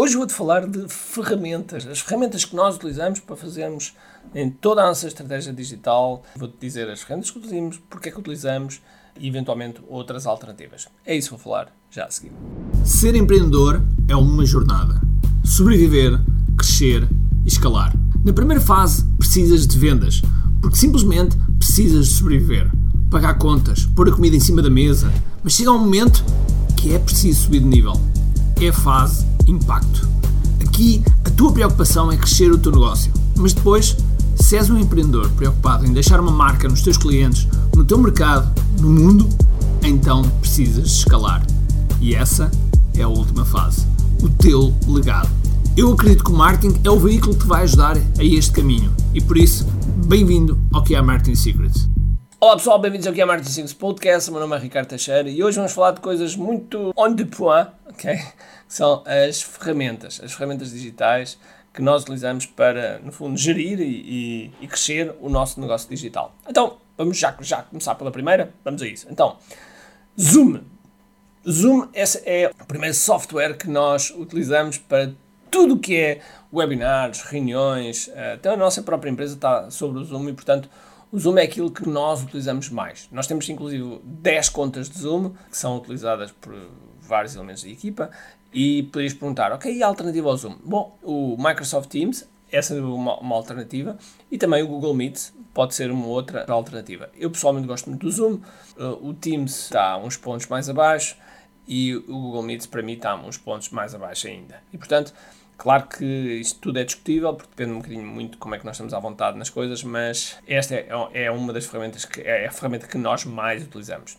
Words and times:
Hoje 0.00 0.16
vou-te 0.16 0.32
falar 0.32 0.64
de 0.64 0.86
ferramentas, 0.88 1.84
as 1.84 1.98
ferramentas 1.98 2.44
que 2.44 2.54
nós 2.54 2.76
utilizamos 2.76 3.18
para 3.18 3.34
fazermos 3.34 3.94
em 4.32 4.48
toda 4.48 4.80
a 4.80 4.86
nossa 4.86 5.08
estratégia 5.08 5.52
digital. 5.52 6.22
Vou-te 6.36 6.54
dizer 6.60 6.88
as 6.88 7.02
ferramentas 7.02 7.32
que 7.32 7.38
utilizamos, 7.38 7.82
porque 7.90 8.08
é 8.08 8.12
que 8.12 8.20
utilizamos 8.20 8.80
e 9.18 9.26
eventualmente 9.26 9.80
outras 9.88 10.24
alternativas. 10.24 10.86
É 11.04 11.16
isso 11.16 11.30
que 11.30 11.34
vou 11.34 11.42
falar 11.42 11.72
já 11.90 12.04
a 12.04 12.10
seguir. 12.12 12.30
Ser 12.84 13.16
empreendedor 13.16 13.82
é 14.06 14.14
uma 14.14 14.46
jornada. 14.46 15.00
Sobreviver, 15.44 16.16
crescer 16.56 17.02
e 17.44 17.48
escalar. 17.48 17.92
Na 18.24 18.32
primeira 18.32 18.62
fase 18.62 19.04
precisas 19.18 19.66
de 19.66 19.76
vendas, 19.76 20.22
porque 20.62 20.76
simplesmente 20.76 21.36
precisas 21.58 22.06
de 22.06 22.14
sobreviver. 22.14 22.70
Pagar 23.10 23.36
contas, 23.36 23.84
pôr 23.96 24.08
a 24.08 24.12
comida 24.12 24.36
em 24.36 24.40
cima 24.40 24.62
da 24.62 24.70
mesa, 24.70 25.12
mas 25.42 25.54
chega 25.54 25.72
um 25.72 25.78
momento 25.80 26.24
que 26.76 26.94
é 26.94 27.00
preciso 27.00 27.42
subir 27.42 27.58
de 27.58 27.66
nível. 27.66 28.00
É 28.60 28.68
a 28.68 28.72
fase 28.72 29.26
impacto. 29.50 30.08
Aqui, 30.60 31.02
a 31.24 31.30
tua 31.30 31.52
preocupação 31.52 32.12
é 32.12 32.16
crescer 32.16 32.52
o 32.52 32.58
teu 32.58 32.72
negócio, 32.72 33.12
mas 33.36 33.52
depois, 33.52 33.96
se 34.36 34.56
és 34.56 34.70
um 34.70 34.78
empreendedor 34.78 35.28
preocupado 35.30 35.86
em 35.86 35.92
deixar 35.92 36.20
uma 36.20 36.30
marca 36.30 36.68
nos 36.68 36.82
teus 36.82 36.96
clientes, 36.96 37.48
no 37.74 37.84
teu 37.84 37.98
mercado, 37.98 38.50
no 38.80 38.90
mundo, 38.90 39.28
então 39.82 40.22
precisas 40.40 40.86
escalar. 40.86 41.44
E 42.00 42.14
essa 42.14 42.50
é 42.96 43.02
a 43.02 43.08
última 43.08 43.44
fase, 43.44 43.86
o 44.22 44.28
teu 44.28 44.74
legado. 44.86 45.30
Eu 45.76 45.92
acredito 45.92 46.24
que 46.24 46.30
o 46.30 46.34
marketing 46.34 46.80
é 46.84 46.90
o 46.90 46.98
veículo 46.98 47.34
que 47.34 47.42
te 47.42 47.46
vai 47.46 47.62
ajudar 47.62 47.96
a 47.96 48.24
este 48.24 48.52
caminho 48.52 48.92
e 49.14 49.20
por 49.20 49.36
isso, 49.36 49.64
bem-vindo 50.06 50.58
ao 50.72 50.82
que 50.82 50.94
é 50.94 51.00
Marketing 51.00 51.36
Secrets. 51.36 51.88
Olá 52.40 52.56
pessoal, 52.56 52.80
bem-vindos 52.80 53.06
ao 53.06 53.12
que 53.12 53.20
é 53.20 53.24
Marketing 53.24 53.50
Secrets 53.50 53.74
Podcast. 53.74 54.30
Meu 54.30 54.40
nome 54.40 54.56
é 54.56 54.58
Ricardo 54.60 54.88
Teixeira 54.88 55.28
e 55.28 55.42
hoje 55.42 55.56
vamos 55.56 55.72
falar 55.72 55.90
de 55.92 56.00
coisas 56.00 56.36
muito 56.36 56.92
on 56.96 57.14
the 57.14 57.24
point, 57.24 57.68
ok? 57.98 58.20
São 58.68 59.02
as 59.04 59.42
ferramentas, 59.42 60.20
as 60.22 60.32
ferramentas 60.32 60.70
digitais 60.70 61.38
que 61.74 61.82
nós 61.82 62.02
utilizamos 62.02 62.46
para, 62.46 62.98
no 63.00 63.12
fundo, 63.12 63.36
gerir 63.36 63.80
e, 63.80 63.84
e, 63.84 64.52
e 64.62 64.68
crescer 64.68 65.14
o 65.20 65.28
nosso 65.28 65.60
negócio 65.60 65.88
digital. 65.88 66.34
Então, 66.48 66.78
vamos 66.96 67.18
já, 67.18 67.36
já 67.40 67.62
começar 67.62 67.94
pela 67.94 68.10
primeira? 68.10 68.52
Vamos 68.64 68.82
a 68.82 68.86
isso. 68.86 69.06
Então, 69.10 69.36
Zoom. 70.20 70.60
Zoom 71.48 71.88
esse 71.94 72.22
é 72.26 72.50
o 72.60 72.66
primeiro 72.66 72.94
software 72.94 73.56
que 73.56 73.68
nós 73.68 74.10
utilizamos 74.10 74.78
para 74.78 75.12
tudo 75.50 75.74
o 75.74 75.78
que 75.78 75.96
é 75.96 76.20
webinars, 76.52 77.22
reuniões, 77.22 78.10
eh, 78.12 78.34
até 78.34 78.50
a 78.50 78.56
nossa 78.56 78.82
própria 78.82 79.10
empresa 79.10 79.34
está 79.34 79.70
sobre 79.70 80.00
o 80.00 80.04
Zoom 80.04 80.28
e, 80.28 80.32
portanto, 80.32 80.68
o 81.10 81.18
Zoom 81.18 81.38
é 81.38 81.42
aquilo 81.42 81.70
que 81.70 81.88
nós 81.88 82.22
utilizamos 82.22 82.68
mais. 82.68 83.08
Nós 83.10 83.26
temos, 83.26 83.48
inclusive, 83.48 84.00
10 84.04 84.48
contas 84.50 84.90
de 84.90 84.98
Zoom 84.98 85.30
que 85.50 85.56
são 85.56 85.76
utilizadas 85.78 86.32
por 86.32 86.54
vários 87.08 87.34
elementos 87.34 87.64
da 87.64 87.70
equipa 87.70 88.10
e 88.52 88.84
poderias 88.84 89.14
perguntar, 89.14 89.52
ok, 89.52 89.72
e 89.74 89.82
a 89.82 89.86
alternativa 89.86 90.28
ao 90.28 90.36
Zoom? 90.36 90.56
Bom, 90.64 90.96
o 91.02 91.36
Microsoft 91.38 91.88
Teams, 91.88 92.28
essa 92.50 92.74
é 92.74 92.80
uma, 92.80 93.18
uma 93.18 93.34
alternativa, 93.34 93.98
e 94.30 94.38
também 94.38 94.62
o 94.62 94.68
Google 94.68 94.94
Meet 94.94 95.30
pode 95.52 95.74
ser 95.74 95.90
uma 95.90 96.06
outra 96.06 96.44
alternativa. 96.48 97.10
Eu 97.16 97.30
pessoalmente 97.30 97.66
gosto 97.66 97.88
muito 97.88 98.02
do 98.02 98.12
Zoom, 98.12 98.40
uh, 98.78 99.08
o 99.08 99.14
Teams 99.14 99.64
está 99.64 99.96
uns 99.96 100.16
pontos 100.16 100.46
mais 100.46 100.68
abaixo 100.68 101.16
e 101.66 101.94
o 101.96 102.02
Google 102.06 102.42
Meet 102.42 102.68
para 102.68 102.82
mim 102.82 102.94
está 102.94 103.14
uns 103.16 103.36
pontos 103.36 103.70
mais 103.70 103.94
abaixo 103.94 104.28
ainda. 104.28 104.62
E 104.72 104.78
portanto, 104.78 105.12
Claro 105.58 105.88
que 105.88 106.04
isto 106.04 106.60
tudo 106.60 106.78
é 106.78 106.84
discutível, 106.84 107.34
porque 107.34 107.50
depende 107.50 107.72
um 107.72 107.78
bocadinho 107.78 108.06
muito 108.06 108.32
de 108.32 108.36
como 108.38 108.54
é 108.54 108.60
que 108.60 108.64
nós 108.64 108.76
estamos 108.76 108.94
à 108.94 109.00
vontade 109.00 109.36
nas 109.36 109.50
coisas, 109.50 109.82
mas 109.82 110.38
esta 110.46 110.76
é, 110.76 110.86
é 111.12 111.30
uma 111.32 111.52
das 111.52 111.66
ferramentas 111.66 112.04
que 112.04 112.20
é 112.20 112.46
a 112.46 112.52
ferramenta 112.52 112.86
que 112.86 112.96
nós 112.96 113.24
mais 113.24 113.64
utilizamos. 113.64 114.16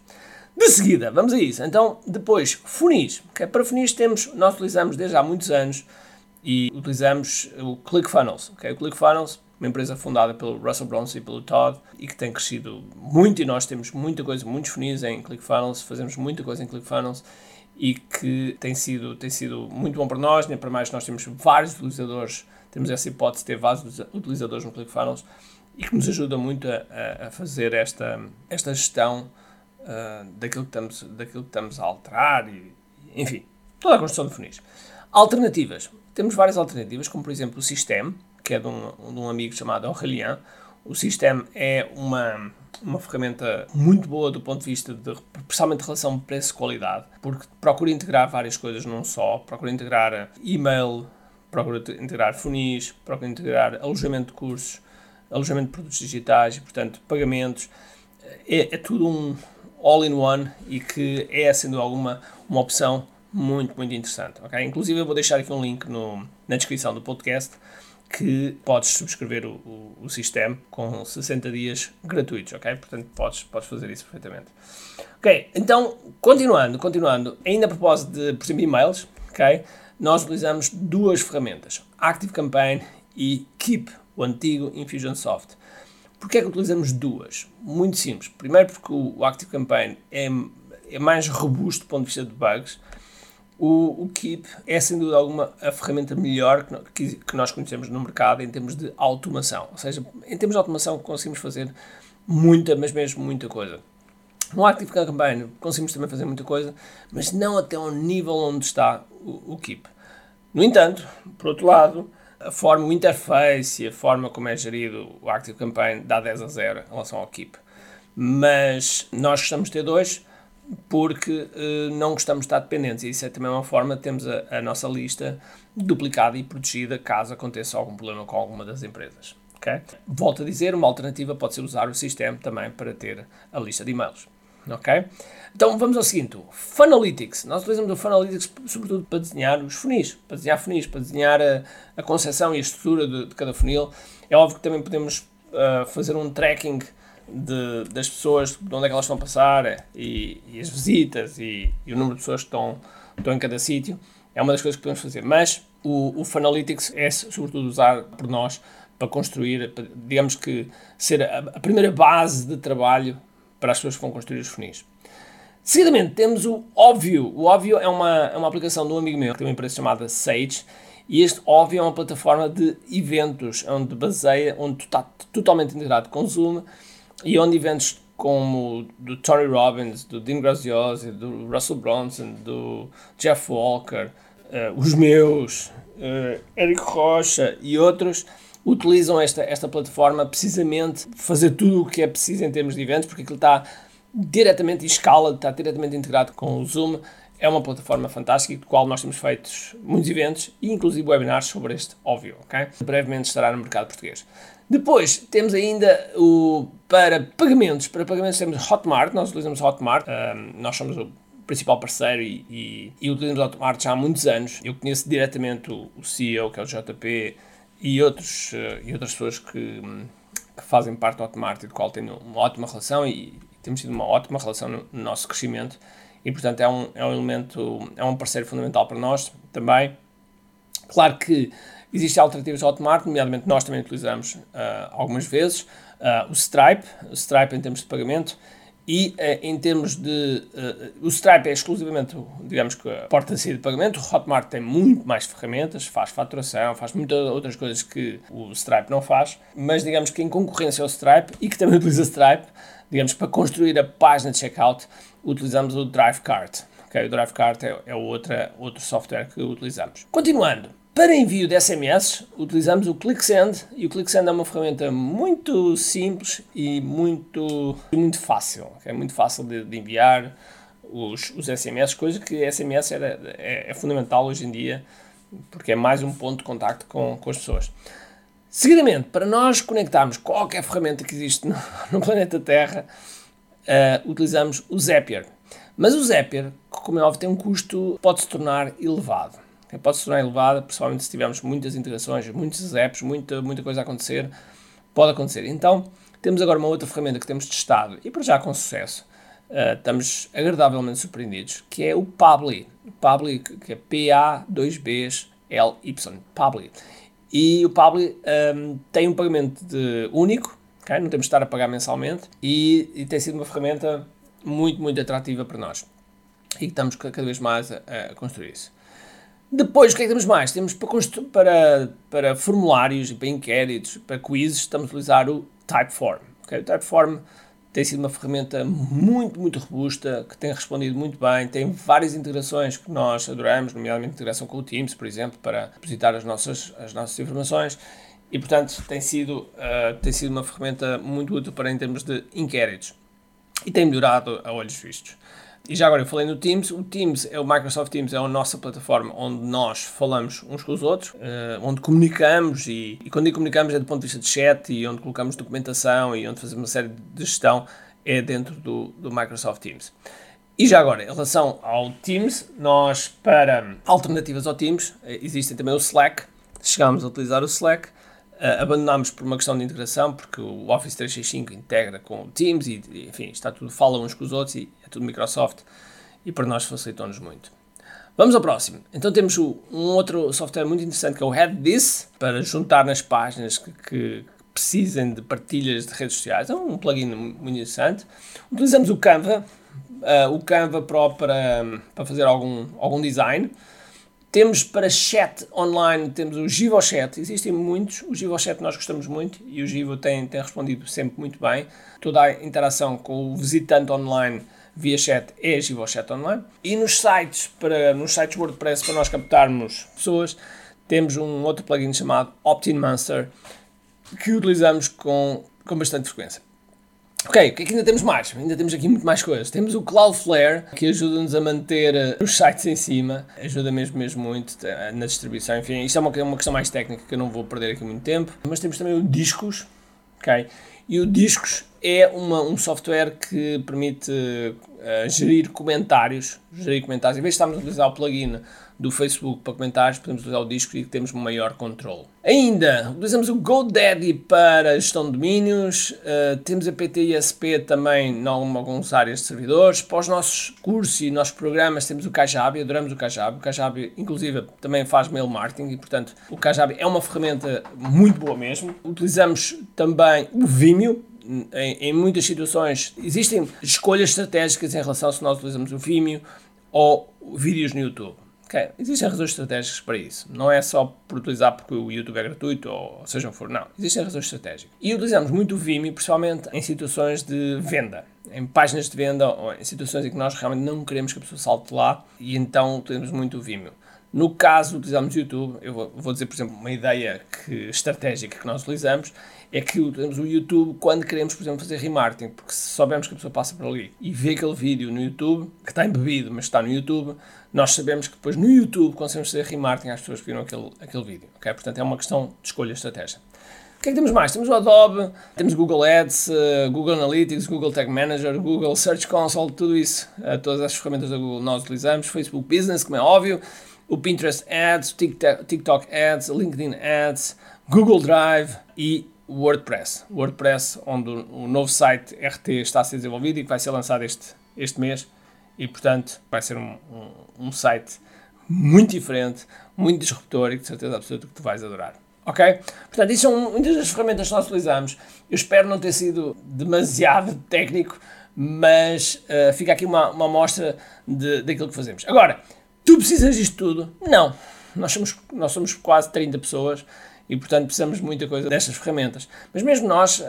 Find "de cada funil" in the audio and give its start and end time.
143.28-143.90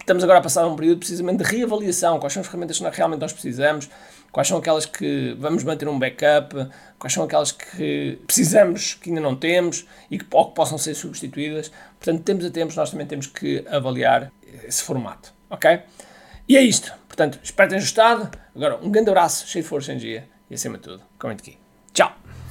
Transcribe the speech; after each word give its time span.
estamos 0.00 0.22
agora 0.22 0.38
a 0.38 0.42
passar 0.42 0.66
um 0.66 0.76
período 0.76 0.98
precisamente 0.98 1.42
de 1.42 1.44
reavaliação. 1.44 2.18
Quais 2.18 2.32
são 2.32 2.40
as 2.40 2.46
ferramentas 2.46 2.78
que 2.78 2.96
realmente 2.96 3.20
nós 3.20 3.32
precisamos? 3.32 3.88
quais 4.36 4.48
são 4.48 4.58
aquelas 4.58 4.84
que 4.84 5.34
vamos 5.38 5.64
manter 5.64 5.88
um 5.88 5.98
backup, 5.98 6.68
quais 6.98 7.14
são 7.14 7.24
aquelas 7.24 7.52
que 7.52 8.18
precisamos, 8.26 8.92
que 8.92 9.08
ainda 9.08 9.20
não 9.22 9.34
temos 9.34 9.86
e 10.10 10.18
que, 10.18 10.26
que 10.26 10.30
possam 10.54 10.76
ser 10.76 10.94
substituídas. 10.94 11.72
Portanto, 11.98 12.22
temos 12.22 12.44
a 12.44 12.50
tempos, 12.50 12.76
nós 12.76 12.90
também 12.90 13.06
temos 13.06 13.26
que 13.26 13.64
avaliar 13.66 14.30
esse 14.64 14.82
formato, 14.82 15.32
ok? 15.48 15.80
E 16.46 16.54
é 16.54 16.60
isto. 16.60 16.92
Portanto, 17.08 17.40
espero 17.42 17.70
ter 17.70 17.76
ajustado. 17.76 18.30
Agora, 18.54 18.76
um 18.76 18.90
grande 18.90 19.08
abraço, 19.08 19.46
cheio 19.48 19.62
de 19.62 19.70
força 19.70 19.94
em 19.94 19.96
dia 19.96 20.28
e, 20.50 20.54
acima 20.54 20.76
de 20.76 20.82
tudo, 20.82 21.02
comente 21.18 21.40
aqui. 21.40 21.65